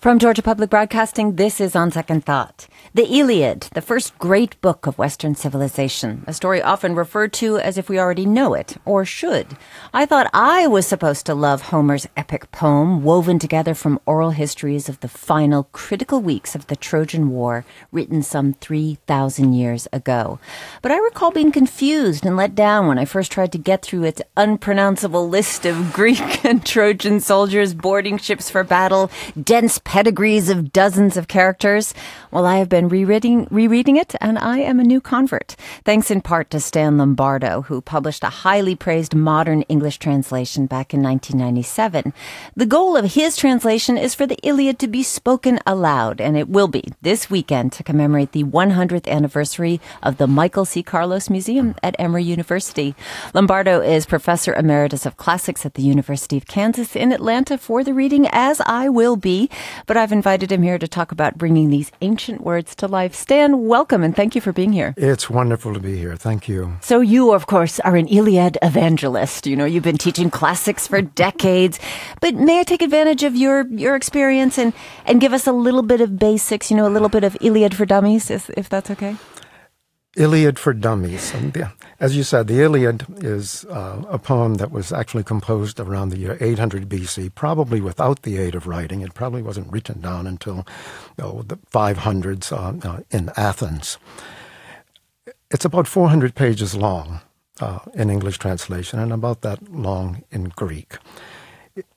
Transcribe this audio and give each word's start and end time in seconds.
From 0.00 0.18
Georgia 0.18 0.40
Public 0.40 0.70
Broadcasting, 0.70 1.36
this 1.36 1.60
is 1.60 1.76
On 1.76 1.90
Second 1.90 2.24
Thought. 2.24 2.68
The 2.94 3.06
Iliad, 3.06 3.68
the 3.74 3.82
first 3.82 4.18
great 4.18 4.58
book 4.62 4.86
of 4.86 4.96
Western 4.96 5.34
civilization, 5.34 6.24
a 6.26 6.32
story 6.32 6.62
often 6.62 6.94
referred 6.94 7.34
to 7.34 7.58
as 7.58 7.76
if 7.76 7.90
we 7.90 7.98
already 7.98 8.24
know 8.24 8.54
it, 8.54 8.78
or 8.86 9.04
should. 9.04 9.58
I 9.92 10.06
thought 10.06 10.30
I 10.32 10.66
was 10.66 10.86
supposed 10.86 11.26
to 11.26 11.34
love 11.34 11.60
Homer's 11.60 12.06
epic 12.16 12.50
poem, 12.50 13.04
woven 13.04 13.38
together 13.38 13.74
from 13.74 14.00
oral 14.06 14.30
histories 14.30 14.88
of 14.88 14.98
the 15.00 15.08
final 15.08 15.64
critical 15.64 16.22
weeks 16.22 16.54
of 16.54 16.68
the 16.68 16.76
Trojan 16.76 17.28
War, 17.28 17.66
written 17.92 18.22
some 18.22 18.54
3,000 18.54 19.52
years 19.52 19.86
ago. 19.92 20.38
But 20.80 20.92
I 20.92 20.96
recall 20.96 21.30
being 21.30 21.52
confused 21.52 22.24
and 22.24 22.38
let 22.38 22.54
down 22.54 22.86
when 22.86 22.98
I 22.98 23.04
first 23.04 23.30
tried 23.32 23.52
to 23.52 23.58
get 23.58 23.82
through 23.82 24.04
its 24.04 24.22
unpronounceable 24.34 25.28
list 25.28 25.66
of 25.66 25.92
Greek 25.92 26.42
and 26.42 26.64
Trojan 26.64 27.20
soldiers 27.20 27.74
boarding 27.74 28.16
ships 28.16 28.48
for 28.48 28.64
battle, 28.64 29.10
dense 29.38 29.78
pedigrees 29.90 30.48
of 30.48 30.72
dozens 30.72 31.16
of 31.16 31.26
characters. 31.26 31.92
Well, 32.30 32.46
I 32.46 32.58
have 32.58 32.68
been 32.68 32.88
rereading, 32.88 33.48
rereading 33.50 33.96
it, 33.96 34.14
and 34.20 34.38
I 34.38 34.58
am 34.58 34.78
a 34.78 34.84
new 34.84 35.00
convert, 35.00 35.56
thanks 35.84 36.12
in 36.12 36.20
part 36.20 36.48
to 36.50 36.60
Stan 36.60 36.96
Lombardo, 36.96 37.62
who 37.62 37.80
published 37.80 38.22
a 38.22 38.28
highly 38.28 38.76
praised 38.76 39.16
modern 39.16 39.62
English 39.62 39.98
translation 39.98 40.66
back 40.66 40.94
in 40.94 41.02
1997. 41.02 42.14
The 42.54 42.66
goal 42.66 42.96
of 42.96 43.14
his 43.14 43.36
translation 43.36 43.98
is 43.98 44.14
for 44.14 44.28
the 44.28 44.38
Iliad 44.44 44.78
to 44.78 44.86
be 44.86 45.02
spoken 45.02 45.58
aloud, 45.66 46.20
and 46.20 46.36
it 46.36 46.48
will 46.48 46.68
be 46.68 46.84
this 47.02 47.28
weekend 47.28 47.72
to 47.72 47.82
commemorate 47.82 48.30
the 48.30 48.44
100th 48.44 49.08
anniversary 49.08 49.80
of 50.04 50.18
the 50.18 50.28
Michael 50.28 50.64
C. 50.64 50.84
Carlos 50.84 51.28
Museum 51.28 51.74
at 51.82 51.96
Emory 51.98 52.22
University. 52.22 52.94
Lombardo 53.34 53.80
is 53.80 54.06
professor 54.06 54.54
emeritus 54.54 55.04
of 55.04 55.16
classics 55.16 55.66
at 55.66 55.74
the 55.74 55.82
University 55.82 56.36
of 56.36 56.46
Kansas 56.46 56.94
in 56.94 57.10
Atlanta 57.10 57.58
for 57.58 57.82
the 57.82 57.92
reading, 57.92 58.28
as 58.30 58.60
I 58.66 58.88
will 58.88 59.16
be 59.16 59.50
but 59.86 59.96
I've 59.96 60.12
invited 60.12 60.50
him 60.52 60.62
here 60.62 60.78
to 60.78 60.88
talk 60.88 61.12
about 61.12 61.38
bringing 61.38 61.70
these 61.70 61.90
ancient 62.00 62.42
words 62.42 62.74
to 62.76 62.86
life. 62.86 63.14
Stan, 63.14 63.66
welcome 63.66 64.02
and 64.02 64.14
thank 64.14 64.34
you 64.34 64.40
for 64.40 64.52
being 64.52 64.72
here. 64.72 64.94
It's 64.96 65.30
wonderful 65.30 65.74
to 65.74 65.80
be 65.80 65.96
here. 65.96 66.16
Thank 66.16 66.48
you. 66.48 66.76
So, 66.80 67.00
you, 67.00 67.32
of 67.32 67.46
course, 67.46 67.80
are 67.80 67.96
an 67.96 68.06
Iliad 68.08 68.58
evangelist. 68.62 69.46
You 69.46 69.56
know, 69.56 69.64
you've 69.64 69.84
been 69.84 69.98
teaching 69.98 70.30
classics 70.30 70.86
for 70.86 71.02
decades. 71.02 71.78
But 72.20 72.34
may 72.34 72.60
I 72.60 72.64
take 72.64 72.82
advantage 72.82 73.22
of 73.22 73.36
your, 73.36 73.66
your 73.68 73.96
experience 73.96 74.58
and, 74.58 74.72
and 75.06 75.20
give 75.20 75.32
us 75.32 75.46
a 75.46 75.52
little 75.52 75.82
bit 75.82 76.00
of 76.00 76.18
basics, 76.18 76.70
you 76.70 76.76
know, 76.76 76.86
a 76.86 76.90
little 76.92 77.08
bit 77.08 77.24
of 77.24 77.36
Iliad 77.40 77.74
for 77.74 77.86
dummies, 77.86 78.30
if, 78.30 78.50
if 78.50 78.68
that's 78.68 78.90
okay? 78.90 79.16
Iliad 80.16 80.58
for 80.58 80.74
Dummies. 80.74 81.30
The, 81.32 81.70
as 82.00 82.16
you 82.16 82.24
said, 82.24 82.48
the 82.48 82.60
Iliad 82.60 83.06
is 83.22 83.64
uh, 83.66 84.02
a 84.08 84.18
poem 84.18 84.54
that 84.54 84.72
was 84.72 84.92
actually 84.92 85.22
composed 85.22 85.78
around 85.78 86.08
the 86.08 86.18
year 86.18 86.36
800 86.40 86.88
BC, 86.88 87.32
probably 87.34 87.80
without 87.80 88.22
the 88.22 88.38
aid 88.38 88.56
of 88.56 88.66
writing. 88.66 89.02
It 89.02 89.14
probably 89.14 89.42
wasn't 89.42 89.70
written 89.72 90.00
down 90.00 90.26
until 90.26 90.66
the 91.16 91.58
500s 91.72 92.52
uh, 92.52 92.88
uh, 92.88 93.00
in 93.10 93.30
Athens. 93.36 93.98
It's 95.50 95.64
about 95.64 95.86
400 95.86 96.34
pages 96.34 96.74
long 96.74 97.20
uh, 97.60 97.80
in 97.94 98.10
English 98.10 98.38
translation 98.38 98.98
and 98.98 99.12
about 99.12 99.42
that 99.42 99.70
long 99.72 100.24
in 100.32 100.52
Greek. 100.56 100.96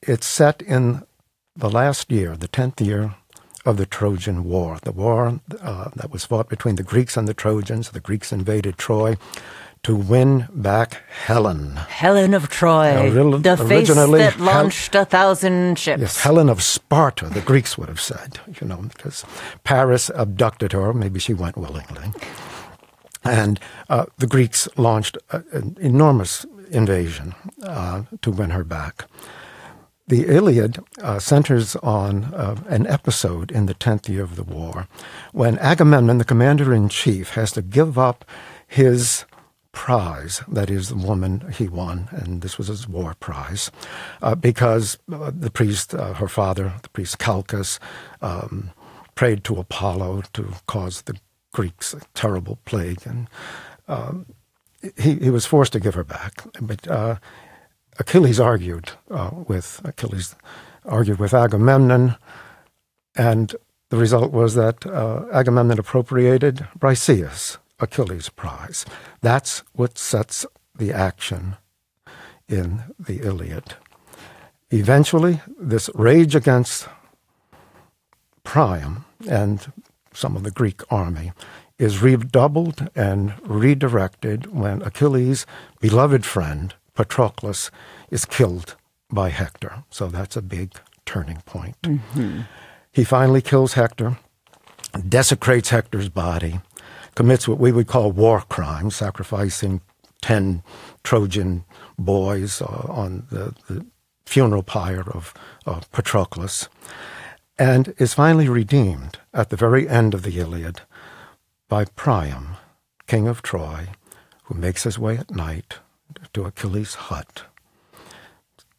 It's 0.04 0.28
set 0.28 0.62
in 0.62 1.04
the 1.56 1.70
last 1.70 2.12
year, 2.12 2.38
the 2.38 2.48
10th 2.48 2.86
year 2.86 3.16
of 3.66 3.78
the 3.78 3.86
Trojan 3.86 4.44
War, 4.44 4.78
the 4.84 4.92
war 4.92 5.40
uh, 5.62 5.90
that 5.96 6.12
was 6.12 6.26
fought 6.26 6.50
between 6.50 6.76
the 6.76 6.84
Greeks 6.84 7.16
and 7.18 7.28
the 7.28 7.34
Trojans. 7.34 7.90
The 7.92 8.00
Greeks 8.00 8.32
invaded 8.32 8.78
Troy 8.78 9.16
to 9.84 9.96
win 9.96 10.48
back 10.54 11.02
Helen. 11.26 11.76
Helen 11.76 12.34
of 12.34 12.50
Troy, 12.50 13.12
real, 13.12 13.38
the 13.38 13.58
face 13.58 13.90
that 13.94 14.40
launched 14.40 14.94
Hel- 14.94 15.02
a 15.04 15.06
thousand 15.06 15.78
ships. 15.78 16.02
Yes, 16.02 16.22
Helen 16.22 16.50
of 16.50 16.64
Sparta, 16.64 17.28
the 17.28 17.42
Greeks 17.42 17.78
would 17.78 17.90
have 17.90 18.00
said, 18.00 18.40
you 18.62 18.68
know, 18.68 18.78
because 18.78 19.26
Paris 19.64 20.10
abducted 20.16 20.72
her. 20.72 20.94
Maybe 20.94 21.20
she 21.20 21.34
went 21.34 21.58
willingly. 21.58 22.14
And 23.26 23.60
uh, 23.90 24.06
the 24.18 24.28
Greeks 24.28 24.68
launched 24.78 25.18
a, 25.32 25.44
an 25.52 25.78
enormous 25.80 26.46
invasion 26.72 27.36
uh, 27.64 28.04
to 28.22 28.32
win 28.32 28.50
her 28.52 28.64
back. 28.64 29.06
The 30.08 30.26
Iliad 30.28 30.80
uh, 31.02 31.20
centers 31.20 31.78
on 31.78 32.26
uh, 32.34 32.62
an 32.68 32.86
episode 32.88 33.52
in 33.52 33.68
the 33.68 33.74
10th 33.74 34.10
year 34.10 34.24
of 34.24 34.36
the 34.36 34.44
war 34.44 34.88
when 35.32 35.58
Agamemnon, 35.60 36.18
the 36.18 36.26
commander 36.26 36.74
in 36.74 36.90
chief, 36.90 37.32
has 37.32 37.54
to 37.54 37.62
give 37.62 37.98
up 37.98 38.26
his 38.68 39.24
prize, 39.72 40.42
that 40.48 40.70
is, 40.70 40.90
the 40.90 40.96
woman 40.96 41.52
he 41.58 41.68
won, 41.68 42.10
and 42.12 42.42
this 42.42 42.58
was 42.58 42.68
his 42.68 42.88
war 42.88 43.16
prize, 43.20 43.72
uh, 44.22 44.36
because 44.36 44.98
uh, 45.12 45.32
the 45.34 45.50
priest, 45.50 45.96
uh, 45.96 46.14
her 46.14 46.28
father, 46.28 46.74
the 46.84 46.90
priest 46.90 47.18
Calchas, 47.18 47.80
um, 48.22 48.72
prayed 49.16 49.44
to 49.46 49.56
Apollo 49.56 50.24
to 50.34 50.54
cause 50.68 51.04
the 51.04 51.18
Greeks 51.54 51.94
a 51.94 52.02
terrible 52.14 52.60
plague, 52.66 53.02
and 53.06 53.30
um, 53.88 54.26
he, 54.98 55.16
he 55.16 55.30
was 55.30 55.46
forced 55.46 55.74
to 55.74 55.80
give 55.80 55.94
her 55.96 56.04
back. 56.04 56.44
But 56.60 56.88
uh, 56.88 57.18
Achilles 58.00 58.40
argued 58.40 58.92
uh, 59.12 59.32
with 59.48 59.82
Achilles 59.84 60.36
argued 60.86 61.20
with 61.20 61.34
Agamemnon, 61.34 62.16
and 63.16 63.56
the 63.90 63.98
result 63.98 64.32
was 64.32 64.56
that 64.56 64.86
uh, 64.86 65.26
Agamemnon 65.32 65.80
appropriated 65.80 66.68
Briseis, 66.78 67.58
Achilles' 67.80 68.30
prize. 68.30 68.86
That's 69.22 69.64
what 69.74 69.98
sets 69.98 70.46
the 70.76 70.92
action 70.92 71.56
in 72.50 72.84
the 73.00 73.22
Iliad. 73.22 73.76
Eventually, 74.72 75.42
this 75.60 75.90
rage 75.94 76.36
against 76.36 76.88
Priam 78.44 79.06
and 79.30 79.72
some 80.14 80.36
of 80.36 80.44
the 80.44 80.52
Greek 80.52 80.82
army 80.92 81.32
is 81.78 82.02
redoubled 82.02 82.90
and 82.96 83.34
redirected 83.44 84.48
when 84.54 84.82
Achilles' 84.82 85.46
beloved 85.80 86.26
friend, 86.26 86.74
Patroclus 86.96 87.72
is 88.12 88.26
killed 88.26 88.76
by 89.12 89.30
Hector. 89.30 89.84
So 89.90 90.08
that's 90.08 90.38
a 90.38 90.42
big 90.42 90.74
turning 91.06 91.42
point. 91.46 91.80
Mm-hmm. 91.82 92.42
He 92.92 93.04
finally 93.04 93.42
kills 93.42 93.74
Hector, 93.74 94.18
desecrates 95.08 95.70
Hector's 95.70 96.10
body, 96.10 96.60
commits 97.16 97.48
what 97.48 97.60
we 97.60 97.72
would 97.72 97.88
call 97.88 98.12
war 98.12 98.42
crimes, 98.42 98.96
sacrificing 98.96 99.82
10 100.22 100.64
Trojan 101.04 101.66
boys 101.98 102.62
uh, 102.62 102.86
on 102.90 103.28
the, 103.30 103.56
the, 103.68 103.86
funeral 104.26 104.64
pyre 104.64 105.04
of 105.12 105.34
uh, 105.68 105.82
Patroclus, 105.92 106.70
and 107.60 107.94
is 107.98 108.14
finally 108.14 108.48
redeemed 108.48 109.20
at 109.34 109.50
the 109.50 109.58
very 109.58 109.88
end 109.88 110.14
of 110.14 110.24
the 110.24 110.40
Iliad 110.40 110.80
by 111.68 111.84
Priam, 111.84 112.56
king 113.06 113.28
of 113.28 113.42
Troy, 113.42 113.90
who 114.46 114.56
makes 114.56 114.84
his 114.84 114.98
way 114.98 115.18
at 115.18 115.30
night 115.30 115.80
to 116.34 116.46
Achilles' 116.46 116.96
hut, 116.96 117.44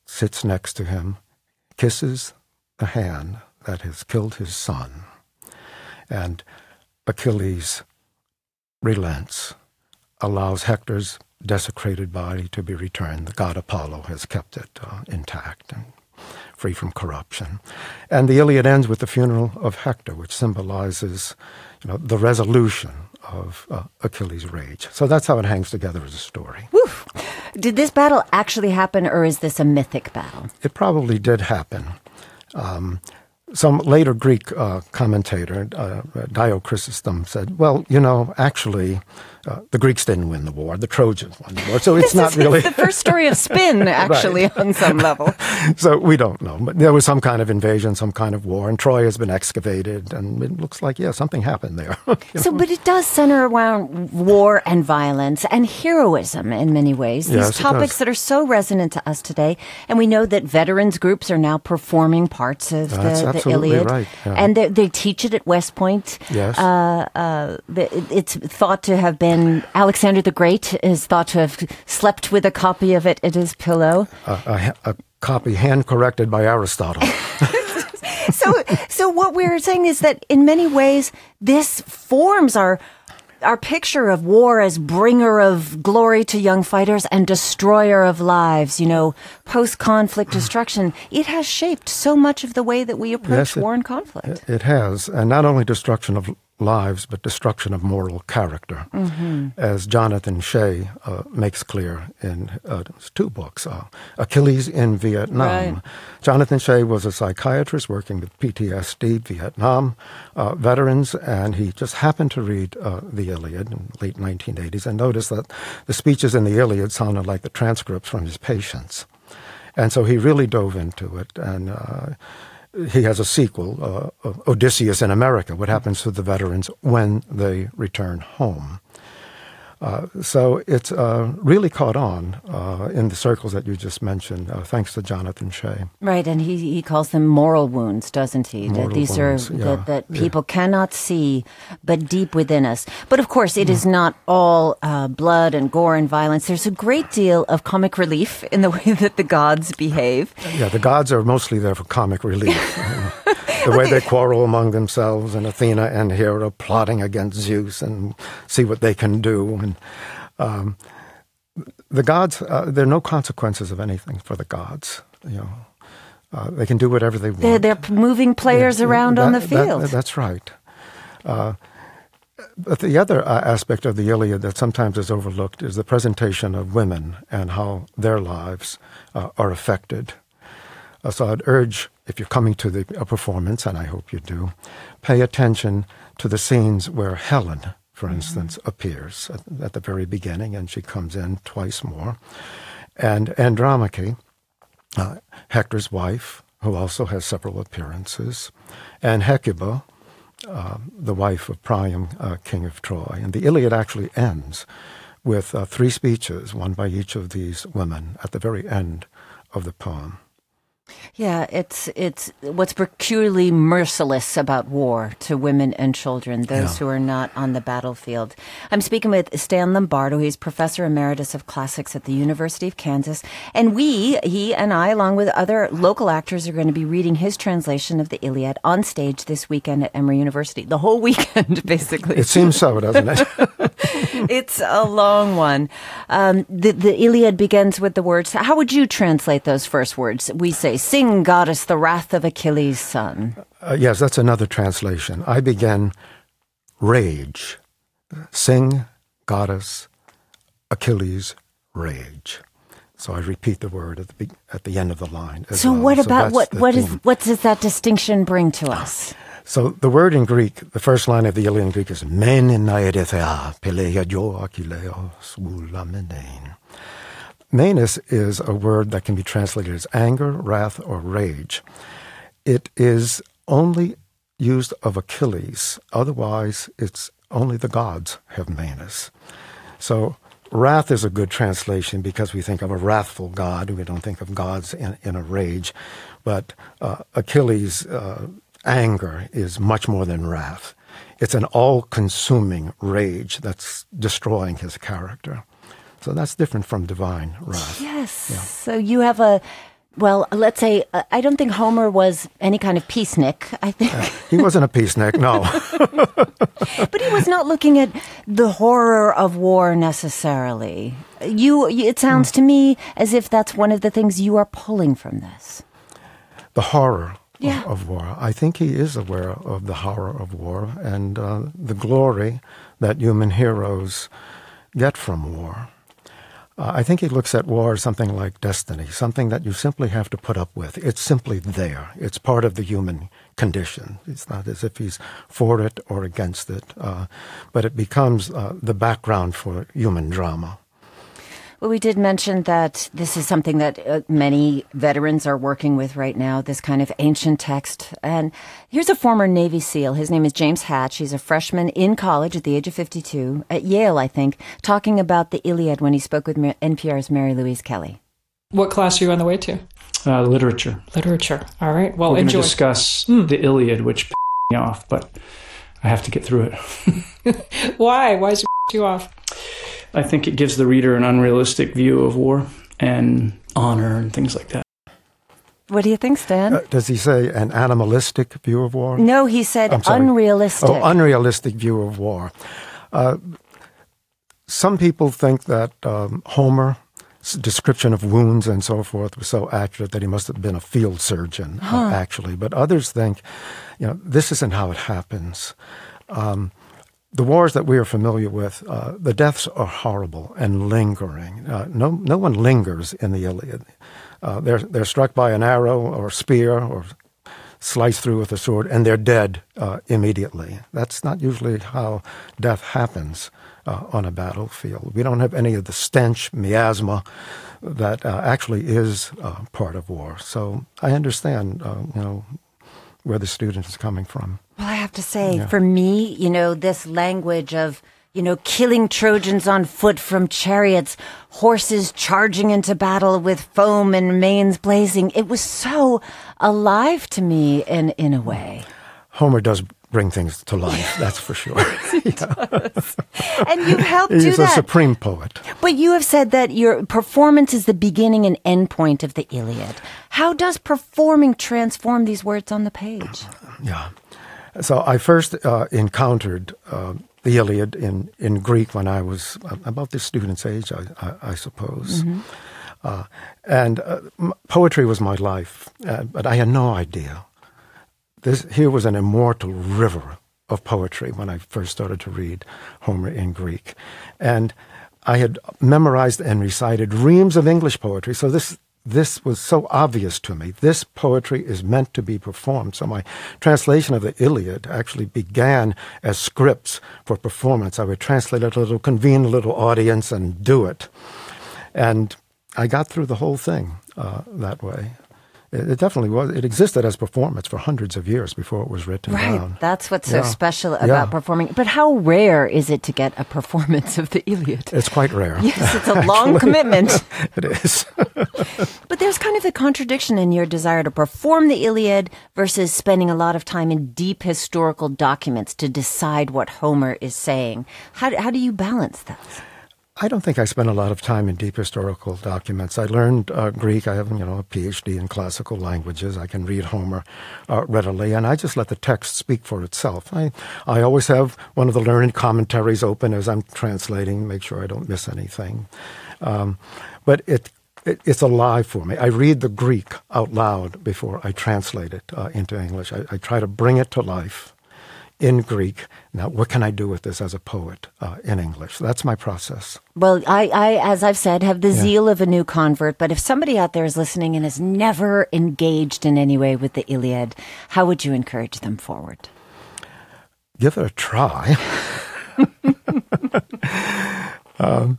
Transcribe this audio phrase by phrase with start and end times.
[0.07, 1.17] sits next to him,
[1.77, 2.35] kisses
[2.79, 5.05] the hand that has killed his son,
[6.11, 6.43] and
[7.07, 7.83] Achilles
[8.83, 9.55] relents,
[10.21, 13.27] allows Hector's desecrated body to be returned.
[13.27, 15.85] The god Apollo has kept it uh, intact and
[16.57, 17.61] free from corruption.
[18.11, 21.35] And the Iliad ends with the funeral of Hector, which symbolizes
[21.83, 24.89] you know, the resolution of uh, Achilles' rage.
[24.91, 26.69] So that's how it hangs together as a story.
[26.73, 27.07] Woof.
[27.55, 30.49] Did this battle actually happen, or is this a mythic battle?
[30.63, 31.85] It probably did happen.
[32.55, 33.01] Um,
[33.53, 36.03] some later Greek uh, commentator, uh,
[36.33, 39.01] Dio Chrysostom, said, well, you know, actually,
[39.47, 41.79] uh, the Greeks didn't win the war; the Trojans won the war.
[41.79, 45.35] So it's not really the first story of spin, actually, on some level.
[45.77, 48.69] so we don't know, but there was some kind of invasion, some kind of war,
[48.69, 51.99] and Troy has been excavated, and it looks like yeah, something happened there.
[52.37, 52.59] so, know?
[52.59, 57.27] but it does center around war and violence and heroism in many ways.
[57.27, 59.57] These yes, topics that are so resonant to us today,
[59.89, 64.09] and we know that veterans groups are now performing parts of the, the, Iliad, right.
[64.25, 64.35] yeah.
[64.35, 66.19] and they, they, teach it at West Point.
[66.31, 71.41] Yes, uh, uh, it's thought to have been and Alexander the Great is thought to
[71.41, 74.07] have slept with a copy of it at his pillow.
[74.27, 77.03] a, a, a copy hand corrected by Aristotle.
[78.31, 78.53] so,
[78.89, 82.79] so what we're saying is that in many ways, this forms our
[83.43, 88.81] our picture of war as bringer of glory to young fighters and destroyer of lives,
[88.81, 89.15] you know,
[89.45, 90.35] post conflict mm.
[90.35, 93.75] destruction, it has shaped so much of the way that we approach Yes, it- war
[93.75, 94.49] and conflict.
[94.49, 96.35] It has, and not only destruction of
[96.65, 98.87] lives, but destruction of moral character,
[99.57, 103.85] as Jonathan Shay uh, makes clear in uh, his two books, uh,
[104.19, 105.75] Achilles in Vietnam.
[105.75, 105.83] Right.
[106.23, 109.97] Jonathan Shay was a psychiatrist working with PTSD Vietnam
[110.35, 114.87] uh, veterans, and he just happened to read uh, the Iliad in the late 1980s
[114.87, 115.53] and noticed that
[115.87, 119.07] the speeches in the Iliad sounded like the transcripts from his patients.
[119.77, 122.07] And so he really dove into it, and uh,
[122.91, 127.69] he has a sequel, uh, Odysseus in America, what happens to the veterans when they
[127.77, 128.81] return home.
[129.85, 134.51] Uh, so it's uh, really caught on uh, in the circles that you just mentioned,
[134.51, 135.85] uh, thanks to Jonathan Shay.
[136.01, 138.69] Right, and he he calls them moral wounds, doesn't he?
[138.69, 140.21] that Moral these wounds, are yeah, that, that yeah.
[140.23, 141.45] people cannot see,
[141.85, 142.87] but deep within us.
[143.11, 146.47] But of course, it is not all uh, blood and gore and violence.
[146.47, 150.35] There's a great deal of comic relief in the way that the gods behave.
[150.57, 152.57] Yeah, the gods are mostly there for comic relief.
[153.65, 158.15] the way they quarrel among themselves, and Athena and Hera plotting against Zeus and
[158.47, 159.55] see what they can do.
[159.57, 159.75] And
[160.39, 160.77] um,
[161.91, 165.03] the gods, uh, there are no consequences of anything for the gods.
[165.27, 165.49] You know,
[166.33, 167.43] uh, they can do whatever they want.
[167.43, 169.83] They're, they're moving players Yeah, around on the that- that- field.
[169.85, 170.51] that's right.
[171.25, 171.55] Uh,
[172.59, 176.55] but the other uh, aspect of the Iliad that sometimes is overlooked is the presentation
[176.55, 178.79] of women and how their lives
[179.15, 180.15] uh, are affected.
[181.05, 184.21] Uh, so I'd urge, if you're coming to the a performance, and I hope you
[184.21, 184.53] do,
[185.03, 185.87] pay attention
[186.19, 190.83] to the scenes where Helen, for instance, appears at, at the very beginning, and she
[190.83, 192.19] comes in twice more.
[192.97, 194.17] And Andromache,
[194.97, 195.17] uh,
[195.49, 198.53] Hector's wife, who also has several appearances,
[199.03, 199.85] and Hecuba,
[200.47, 203.21] uh, the wife of Priam, uh, king of Troy.
[203.23, 204.67] And the Iliad actually ends
[205.23, 209.07] with uh, three speeches, one by each of these women, at the very end
[209.55, 210.19] of the poem.
[211.17, 216.79] Yeah, it's it's what's peculiarly merciless about war to women and children, those Yeah.
[216.79, 218.35] who are not on the battlefield.
[218.73, 220.19] I'm speaking with Stan Lombardo.
[220.19, 223.23] He's professor emeritus of classics at the University of Kansas,
[223.55, 227.17] and we, he and I, along with other local actors, are going to be reading
[227.17, 230.65] his translation of the Iliad on stage this weekend at Emory University.
[230.65, 232.17] The whole weekend, basically.
[232.17, 233.29] It seems so, doesn't it?
[234.31, 235.69] it's a long one.
[236.09, 238.33] Um, the, the Iliad begins with the words.
[238.33, 240.31] How would you translate those first words?
[240.35, 245.25] We say, "Sing, goddess, the wrath of Achilles' son." Uh, yes, that's another translation.
[245.27, 245.93] I began
[246.81, 247.59] rage.
[248.31, 248.85] Sing,
[249.27, 249.89] goddess,
[250.71, 251.35] Achilles,
[251.75, 252.41] rage.
[252.97, 255.47] So I repeat the word at the, at the end of the line.
[255.51, 255.83] So, well.
[255.83, 259.15] what So about what what is what does that distinction bring to us?
[259.45, 262.49] So the word in Greek, the first line of the Iliad in Greek is men
[262.49, 266.57] naedethea peleia jo achileo sulamenein.
[267.55, 271.63] Manus is a word that can be translated as anger, wrath, or rage.
[272.45, 273.95] It is only
[274.41, 275.79] used of Achilles.
[275.93, 279.13] Otherwise, it's only the gods have Manus.
[279.79, 280.17] So
[280.51, 283.71] wrath is a good translation because we think of a wrathful God.
[283.71, 285.73] We don't think of gods in, in a rage.
[286.25, 288.27] But uh, Achilles' uh,
[288.65, 290.75] anger is much more than wrath.
[291.21, 295.45] It's an all consuming rage that's destroying his character.
[296.05, 297.81] So that's different from divine wrath.
[297.81, 298.11] Yes.
[298.13, 299.41] So you have a.
[299.97, 303.57] Well, let's say uh, I don't think Homer was any kind of peacenik.
[303.63, 303.93] I think,
[304.29, 305.41] He wasn't a peacenik, no.
[306.91, 307.91] but he was not looking at
[308.27, 310.95] the horror of war necessarily.
[311.25, 314.95] You, it sounds to me as if that's one of the things you are pulling
[314.97, 315.63] from this.
[316.55, 317.63] the horror Yeah.
[317.65, 318.17] of, of war.
[318.19, 322.41] I think he is aware of the horror of war and uh, the glory
[322.81, 324.09] that human heroes
[324.77, 325.69] get from war.
[326.57, 329.89] Uh, I think he looks at war as something like destiny, something that you simply
[329.89, 330.79] have to put up with.
[330.79, 331.91] It's simply there.
[331.97, 333.99] It's part of the human condition.
[334.07, 337.07] It's not as if he's for it or against it, uh,
[337.53, 340.59] but it becomes uh, the background for human drama.
[341.65, 345.97] Well, we did mention that this is something that uh, many veterans are working with
[345.97, 347.95] right now, this kind of ancient text.
[348.03, 348.33] And
[348.69, 349.95] here's a former Navy SEAL.
[349.95, 350.97] His name is James Hatch.
[350.99, 355.01] He's a freshman in college at the age of 52, at Yale, I think, talking
[355.01, 358.03] about the Iliad when he spoke with NPR's Mary Louise Kelly.
[358.51, 359.59] What class are you on the way to?
[360.05, 360.83] Uh, literature.
[360.95, 361.47] Literature.
[361.63, 361.97] All right.
[361.97, 362.43] Well, We're going to enjoy.
[362.43, 364.15] discuss the Iliad, which pissed
[364.51, 365.09] me off, but
[365.83, 367.75] I have to get through it.
[367.79, 368.17] Why?
[368.17, 369.09] Why is it you off?
[369.95, 372.47] I think it gives the reader an unrealistic view of war
[372.81, 374.65] and honor and things like that.
[375.69, 376.53] What do you think, Stan?
[376.53, 378.99] Uh, does he say an animalistic view of war?
[378.99, 380.69] no, he said unrealistic.
[380.69, 382.33] Oh, unrealistic view of war.
[382.93, 383.17] Uh,
[384.47, 386.77] some people think that um, Homer's
[387.41, 390.61] description of wounds and so forth was so accurate that he must have been a
[390.61, 392.37] field surgeon, uh, actually.
[392.37, 393.23] But others think,
[393.79, 395.55] you know, this isn't how it happens.
[396.11, 396.53] Um,
[397.15, 401.47] the wars that we are familiar with, uh, the deaths are horrible and lingering.
[401.47, 403.65] Uh, no, no one lingers in the Iliad.
[404.21, 406.85] Uh, they're they're struck by an arrow or spear or
[407.61, 410.59] sliced through with a sword, and they're dead uh, immediately.
[410.73, 412.03] That's not usually how
[412.41, 413.31] death happens
[413.67, 414.93] uh, on a battlefield.
[414.95, 417.05] We don't have any of the stench, miasma,
[417.63, 419.13] that uh, actually is
[419.53, 420.19] part of war.
[420.19, 421.63] So I understand,
[421.95, 422.25] you know,
[423.05, 424.41] where the student is coming from.
[424.59, 427.83] Well, I have to say, for me, you know, this language of,
[428.13, 430.97] you know, killing Trojans on foot from chariots,
[431.31, 436.01] horses charging into battle with foam and manes blazing, it was so
[436.41, 438.65] alive to me in, in a way.
[439.11, 439.63] Homer does
[439.95, 441.57] bring things to life, that's for sure.
[443.49, 444.55] And you've helped do He's a that.
[444.55, 445.39] supreme poet.
[445.61, 449.27] But you have said that your performance is the beginning and end point of the
[449.31, 449.77] Iliad.
[450.11, 453.25] How does performing transform these words on the page?
[453.63, 453.91] Yeah.
[454.61, 459.57] So I first uh, encountered uh, the Iliad in, in Greek when I was uh,
[459.65, 462.05] about this student's age, I, I, I suppose.
[462.85, 463.05] Uh,
[463.49, 467.25] and uh, m- poetry was my life, uh, but I had no idea.
[468.25, 470.17] This, here was an immortal river
[470.49, 472.45] of poetry when I first started to read
[472.81, 473.75] Homer in Greek.
[474.19, 474.55] And
[475.03, 480.21] I had memorized and recited reams of English poetry, so this this was so obvious
[480.21, 480.51] to me.
[480.61, 482.75] This poetry is meant to be performed.
[482.75, 483.03] So my
[483.41, 487.79] translation of the Iliad actually began as scripts for performance.
[487.79, 490.89] I would translate it a little, convene a little audience, and do it.
[491.75, 492.15] And
[492.59, 494.91] I got through the whole thing uh, that way.
[495.55, 496.31] It, it definitely was.
[496.31, 499.39] It existed as performance for hundreds of years before it was written Right.
[499.39, 499.57] down.
[499.61, 500.23] That's what's so Yeah.
[500.23, 501.05] special about Yeah.
[501.07, 501.49] performing.
[501.55, 504.73] But how rare is it to get a performance of the Iliad?
[504.73, 505.39] It's quite rare.
[505.41, 506.91] Yes, it's a long commitment.
[507.37, 507.87] it is.
[508.89, 513.11] But there's kind of a contradiction in your desire to perform the Iliad versus spending
[513.11, 517.67] a lot of time in deep historical documents to decide what Homer is saying.
[517.95, 519.19] How, how do you balance that?
[520.01, 522.79] I don't think I spent a lot of time in deep historical documents.
[522.79, 523.87] I learned uh, Greek.
[523.87, 526.19] I have, you know, a PhD in classical languages.
[526.19, 527.05] I can read Homer
[527.49, 530.13] uh, readily, and I just let the text speak for itself.
[530.13, 530.33] I,
[530.67, 534.67] I always have one of the learned commentaries open as I'm translating, make sure I
[534.67, 535.69] don't miss anything.
[536.21, 536.59] Um,
[537.05, 537.53] but it,
[537.87, 538.97] it, it's alive for me.
[538.97, 542.93] I read the Greek out loud before I translate it uh, into English.
[542.93, 544.54] I, I try to bring it to life
[545.25, 545.87] in Greek.
[546.13, 548.79] Now, what can I do with this as a poet uh, in English?
[548.79, 549.79] That's my process.
[549.97, 552.99] Well, I, I, as I've said, have the zeal of a new convert.
[552.99, 556.75] But if somebody out there is listening and has never engaged in any way with
[556.75, 557.35] the Iliad,
[557.71, 559.29] how would you encourage them forward?
[560.59, 561.57] give it a try.
[564.59, 564.99] um,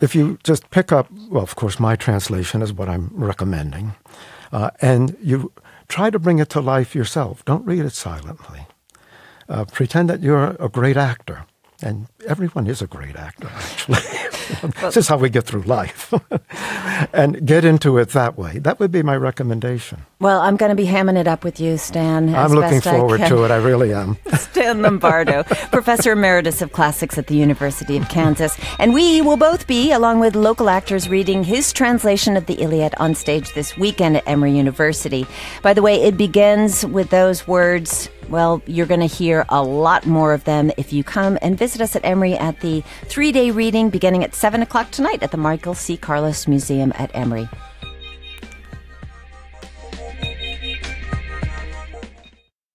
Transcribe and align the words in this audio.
if 0.00 0.14
you 0.14 0.38
just 0.44 0.70
pick 0.70 0.92
up, 0.92 1.08
well, 1.30 1.42
of 1.42 1.56
course, 1.56 1.80
my 1.80 1.96
translation 1.96 2.62
is 2.62 2.72
what 2.72 2.88
I'm 2.88 3.10
recommending, 3.12 3.94
uh, 4.52 4.70
and 4.80 5.16
you 5.22 5.52
try 5.88 6.10
to 6.10 6.18
bring 6.18 6.38
it 6.38 6.48
to 6.50 6.60
life 6.60 6.94
yourself. 6.94 7.44
Don't 7.44 7.64
read 7.64 7.84
it 7.84 7.92
silently. 7.92 8.66
Uh, 9.48 9.64
pretend 9.66 10.08
that 10.08 10.22
you're 10.22 10.56
a 10.58 10.68
great 10.68 10.96
actor. 10.96 11.46
And 11.82 12.06
everyone 12.26 12.66
is 12.66 12.80
a 12.80 12.86
great 12.86 13.16
actor, 13.16 13.48
actually. 13.54 13.98
This 14.80 14.96
is 14.96 15.08
how 15.08 15.16
we 15.16 15.30
get 15.30 15.44
through 15.44 15.62
life. 15.62 16.12
and 17.12 17.46
get 17.46 17.64
into 17.64 17.98
it 17.98 18.10
that 18.10 18.38
way. 18.38 18.58
That 18.58 18.78
would 18.80 18.92
be 18.92 19.02
my 19.02 19.16
recommendation. 19.16 20.02
Well, 20.20 20.40
I'm 20.40 20.56
going 20.56 20.70
to 20.70 20.76
be 20.76 20.86
hamming 20.86 21.18
it 21.18 21.28
up 21.28 21.44
with 21.44 21.60
you, 21.60 21.76
Stan. 21.76 22.34
I'm 22.34 22.52
looking 22.52 22.80
forward 22.80 23.18
to 23.26 23.44
it. 23.44 23.50
I 23.50 23.56
really 23.56 23.92
am. 23.92 24.16
Stan 24.34 24.82
Lombardo, 24.82 25.42
Professor 25.70 26.12
Emeritus 26.12 26.62
of 26.62 26.72
Classics 26.72 27.18
at 27.18 27.26
the 27.26 27.36
University 27.36 27.96
of 27.96 28.08
Kansas. 28.08 28.56
And 28.78 28.94
we 28.94 29.20
will 29.20 29.36
both 29.36 29.66
be, 29.66 29.92
along 29.92 30.20
with 30.20 30.34
local 30.34 30.70
actors, 30.70 31.08
reading 31.08 31.44
his 31.44 31.72
translation 31.72 32.36
of 32.36 32.46
the 32.46 32.54
Iliad 32.54 32.94
on 32.98 33.14
stage 33.14 33.52
this 33.54 33.76
weekend 33.76 34.16
at 34.16 34.26
Emory 34.26 34.56
University. 34.56 35.26
By 35.62 35.74
the 35.74 35.82
way, 35.82 36.02
it 36.02 36.16
begins 36.16 36.86
with 36.86 37.10
those 37.10 37.46
words. 37.46 38.08
Well, 38.28 38.62
you're 38.66 38.86
going 38.86 39.00
to 39.00 39.06
hear 39.06 39.44
a 39.48 39.62
lot 39.62 40.06
more 40.06 40.32
of 40.32 40.44
them 40.44 40.70
if 40.76 40.92
you 40.92 41.04
come 41.04 41.38
and 41.42 41.58
visit 41.58 41.80
us 41.80 41.94
at 41.94 42.04
Emory 42.04 42.34
at 42.34 42.60
the 42.60 42.82
three 43.04 43.32
day 43.32 43.50
reading 43.50 43.90
beginning 43.90 44.24
at 44.24 44.34
7 44.34 44.62
o'clock 44.62 44.90
tonight 44.90 45.22
at 45.22 45.30
the 45.30 45.36
Michael 45.36 45.74
C. 45.74 45.96
Carlos 45.96 46.48
Museum 46.48 46.92
at 46.96 47.10
Emory. 47.14 47.48